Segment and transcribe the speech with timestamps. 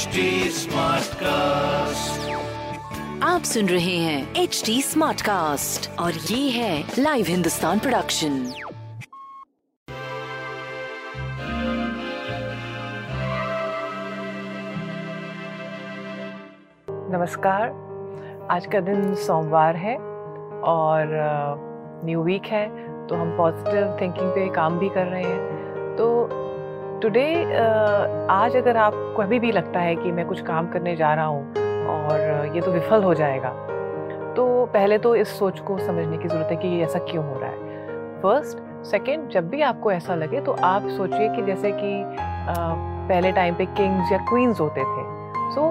[0.00, 0.20] HD
[0.56, 2.28] Smartcast.
[3.22, 8.32] आप सुन रहे हैं एच डी स्मार्ट कास्ट और ये है लाइव हिंदुस्तान प्रोडक्शन
[17.12, 17.68] नमस्कार।
[18.50, 19.96] आज का दिन सोमवार है
[20.74, 21.16] और
[22.04, 22.66] न्यू वीक है
[23.06, 26.39] तो हम पॉजिटिव थिंकिंग पे काम भी कर रहे हैं। तो
[27.02, 27.44] टुडे
[28.30, 31.50] आज अगर आपको कभी भी लगता है कि मैं कुछ काम करने जा रहा हूँ
[31.86, 33.50] और ये तो विफल हो जाएगा
[34.36, 37.38] तो पहले तो इस सोच को समझने की ज़रूरत है कि ये ऐसा क्यों हो
[37.40, 37.56] रहा है।
[38.22, 42.04] फ़र्स्ट सेकंड जब भी आपको ऐसा लगे तो आप सोचिए कि जैसे कि
[43.08, 45.04] पहले टाइम पे किंग्स या क्वींस होते थे
[45.54, 45.62] सो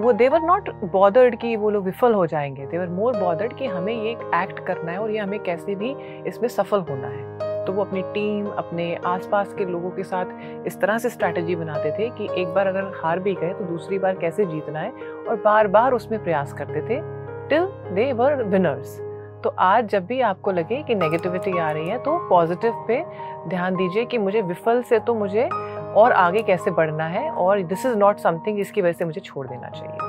[0.00, 3.92] वो देवर नॉट बॉदर्ड कि वो लोग विफल हो जाएँगे देवर मोर बॉदर्ड कि हमें
[3.92, 5.96] ये एक्ट करना है और ये हमें कैसे भी
[6.26, 10.80] इसमें सफल होना है। तो वो अपनी टीम, अपने आसपास के लोगों के साथ इस
[10.80, 14.14] तरह से स्ट्रैटेजी बनाते थे कि एक बार अगर हार भी गए तो दूसरी बार
[14.14, 14.90] कैसे जीतना है
[15.28, 17.00] और बार बार उसमें प्रयास करते थे
[17.48, 19.00] टिल दे वर विनर्स
[19.44, 23.04] तो आज जब भी आपको लगे कि नेगेटिविटी आ रही है तो पॉजिटिव पे
[23.48, 25.48] ध्यान दीजिए कि मुझे विफल से तो मुझे
[25.94, 29.46] और आगे कैसे बढ़ना है और दिस इज़ नॉट समथिंग जिसकी वजह से मुझे छोड़
[29.46, 30.03] देना चाहिए।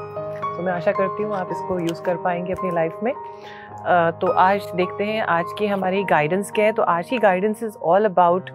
[0.55, 3.13] तो मैं आशा करती हूँ आप इसको यूज़ कर पाएँगे अपनी लाइफ में।
[4.19, 6.71] तो आज देखते हैं, आज की हमारी गाइडेंस क्या है?
[6.71, 8.49] तो आज की guidance is all about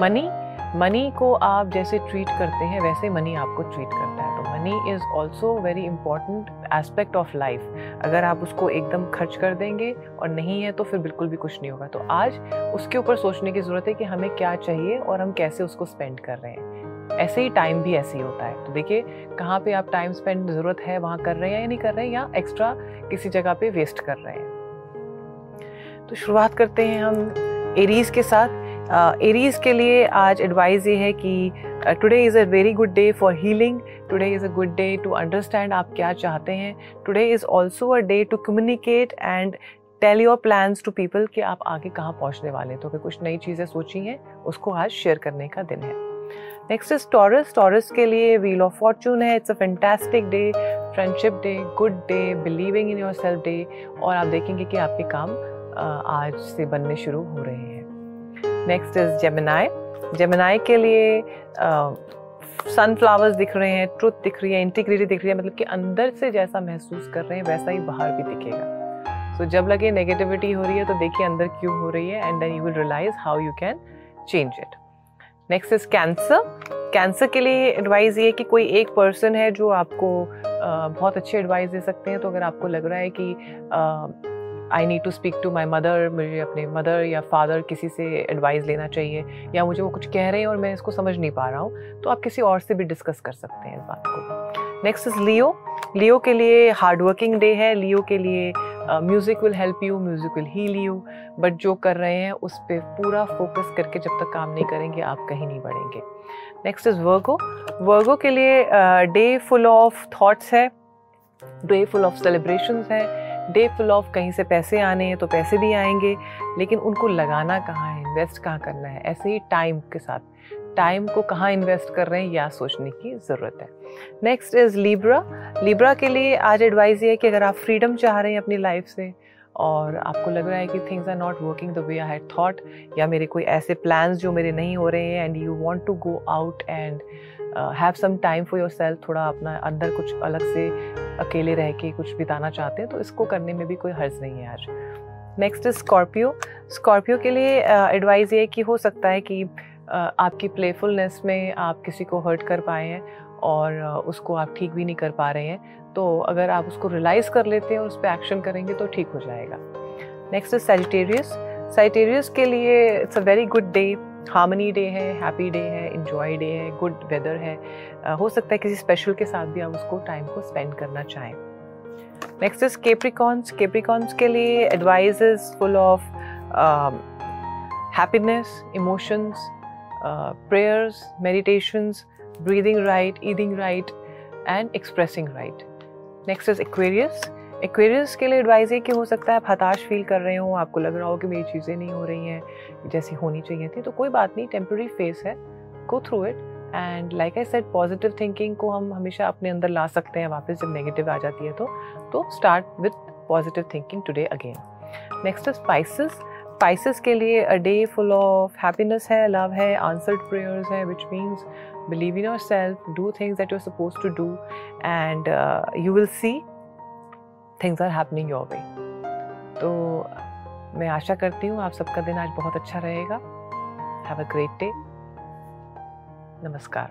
[0.00, 0.28] money
[0.76, 4.92] money को आप जैसे ट्रीट करते हैं, वैसे मनी आपको ट्रीट करता है। तो money
[4.92, 10.28] is also very important aspect of life अगर आप उसको एकदम खर्च कर देंगे और
[10.28, 12.38] नहीं है तो फिर बिल्कुल भी कुछ नहीं होगा। तो आज
[12.74, 16.20] उसके ऊपर सोचने की ज़रूरत है कि हमें क्या चाहिए और हम कैसे उसको स्पेंड
[16.20, 19.02] कर रहे हैं। ऐसे ही टाइम भी ऐसे ही होता है। तो देखिए,
[19.38, 22.06] कहाँ पे आप टाइम स्पेंड ज़रूरत है, वहाँ कर रहे हैं या नहीं कर रहे
[22.06, 22.74] हैं, या एक्स्ट्रा
[23.10, 24.52] किसी जगह पे वेस्ट कर रहे हैं।
[26.08, 28.62] तो शुरुआत करते हैं हम एरीज के साथ।
[29.22, 31.52] एरीज के लिए आज एडवाइस ये है कि
[32.00, 35.72] today is a very good day for healing today is a good day to understand
[35.72, 36.74] आप क्या चाहते हैं।
[37.06, 39.56] Today is also a day to communicate and
[40.02, 43.22] tell your plans to people कि आप आगे कहाँ पहुँचने वाले हैं। तो अगर कुछ
[43.22, 46.13] नई चीज़ें सोची हैं, उसको आज शेयर करने का दिन है।
[46.70, 49.34] नेक्स्ट इज़ टॉरस टॉरस के लिए व्हील ऑफ़ फॉर्चून है.
[49.36, 50.50] It's a fantastic day
[50.94, 53.66] friendship day good day believing in yourself day
[54.02, 55.30] और आप देखेंगे कि आपके काम
[56.10, 58.66] आज से बनने शुरू हो रहे हैं.
[58.68, 59.68] नेक्स्ट इज़ जेमिनाई
[60.16, 61.22] जेमिनाई के लिए
[62.66, 66.10] सनफ्लावर्स दिख रहे हैं ट्रुथ दिख रही है इंटीग्रिटी दिख रही है मतलब कि अंदर
[66.20, 69.36] से जैसा महसूस कर रहे हैं वैसा ही बाहर भी दिखेगा.
[69.36, 72.28] सो so, जब लगे नेगेटिविटी हो रही है तो देखिए अंदर क्यों हो रही है
[72.28, 73.80] and then you will realise how you can
[74.28, 74.76] change it
[75.50, 76.42] next is Cancer
[76.92, 80.08] Cancer के लिए एडवाइस ये कि कोई एक पर्सन है जो आपको
[80.44, 83.32] बहुत अच्छी एडवाइस दे सकते हैं। तो अगर आपको लग रहा है कि
[84.72, 88.64] I need to speak to my mother मुझे अपने मदर या फादर किसी से एडवाइस
[88.66, 91.48] लेना चाहिए, या मुझे वो कुछ कह रहे हैं और मैं इसको समझ नहीं पा
[91.50, 94.82] रहा हूँ तो आप किसी और से भी डिस्कस कर सकते हैं इस बात को।
[94.84, 95.56] नेक्स्ट इज़ लियो
[95.96, 98.52] लियो के लिए हार्ड वर्किंग डे है। लियो के लिए
[99.02, 100.94] music will help you music will heal you
[101.40, 105.00] but जो कर रहे हैं, उस पर पूरा फोकस करके जब तक काम नहीं करेंगे,
[105.02, 106.02] आप कहीं नहीं बढ़ेंगे।
[106.64, 107.38] नेक्स्ट इज़ वर्गो
[107.82, 108.64] वर्गो के लिए
[109.06, 110.70] डे फुल ऑफ़ थाट्स है
[111.42, 113.02] डे फुल ऑफ़ सेलिब्रेशन है
[113.52, 116.14] डे फुल ऑफ़ कहीं से पैसे आने हैं तो पैसे भी आएँगे,
[116.58, 119.00] लेकिन उनको लगाना कहाँ है इन्वेस्ट कहाँ करना है?
[119.02, 120.20] ऐसे ही टाइम के साथ।
[120.76, 123.68] टाइम को कहाँ इन्वेस्ट कर रहे हैं या सोचने की ज़रूरत है।
[124.22, 125.22] नेक्स्ट इज़ लिब्रा
[125.62, 128.56] लिब्रा के लिए आज एडवाइस ये है कि अगर आप फ्रीडम चाह रहे हैं अपनी
[128.56, 129.12] लाइफ से
[129.56, 132.60] और आपको लग रहा है कि things are not working the way I had thought
[132.98, 135.94] या मेरे कोई ऐसे प्लान्स जो मेरे नहीं हो रहे हैं and you want to
[135.94, 137.00] go out and
[137.78, 140.68] have some time for yourself थोड़ा अपना अंदर कुछ अलग से
[141.18, 144.32] अकेले रह के कुछ बिताना चाहते हैं तो इसको करने में भी कोई हर्ज नहीं
[144.32, 144.66] है आज।
[145.38, 146.34] नेक्स्ट इज़ स्कॉर्पियो
[146.70, 149.50] स्कॉर्पियो के लिए एडवाइस ये है कि हो सकता है कि uh,
[149.90, 153.02] आपकी प्लेफुलनेस में आप किसी को हर्ट कर पाए हैं
[153.42, 157.30] और उसको आप ठीक भी नहीं कर पा रहे हैं तो अगर आप उसको रियलाइज़
[157.30, 159.56] कर लेते हैं और उस पर एक्शन करेंगे तो ठीक हो जाएगा।
[160.32, 161.32] नेक्स्ट इज़ सेजिटेरियस
[161.74, 163.84] सेजिटेरियस के लिए it's a very good day
[164.30, 167.54] harmony day है हैप्पी डे है इंजॉय डे है गुड वेदर है।
[168.16, 171.34] हो सकता है किसी स्पेशल के साथ भी आप उसको टाइम को स्पेंड करना चाहें।
[172.42, 175.22] नेक्स्ट इज़ केप्रिकॉन्स केप्रिकॉन्स के लिए advice
[175.58, 176.02] full of
[177.98, 179.50] happiness emotions
[180.48, 182.04] prayers, meditations,
[182.40, 183.90] breathing right, eating right,
[184.46, 185.64] and expressing right.
[186.26, 187.30] Next is Aquarius.
[187.64, 190.52] Aquarius के लिए एडवाइस है कि हो सकता है आप हताश फील कर रहे हो
[190.54, 193.82] आपको लग रहा हो कि मेरी चीज़ें नहीं हो रही हैं जैसी होनी चाहिए थी
[193.82, 195.34] तो कोई बात नहीं टेम्प्रेरी फेस है
[195.90, 196.36] go through it
[196.74, 200.60] and like I said positive thinking को हम हमेशा अपने अंदर ला सकते हैं वापस
[200.62, 201.68] जब नेगेटिव आ जाती है तो
[202.12, 202.98] तो start with
[203.28, 204.56] positive thinking today again
[205.24, 206.20] next is Pisces
[206.64, 211.02] Pisces के लिए a day full of happiness है लव है आंसर्ड प्रेयर्स है which
[211.10, 211.44] means
[211.90, 214.26] believe in yourself do things that you are suppose to do
[214.84, 215.28] and
[215.84, 216.32] you will see
[217.64, 218.60] things are happening your way
[219.60, 219.72] तो
[220.78, 223.20] मैं आशा करती हूँ आप सबका दिन आज बहुत अच्छा रहेगा।
[224.08, 224.70] हैव अ ग्रेट डे
[226.48, 226.90] नमस्कार।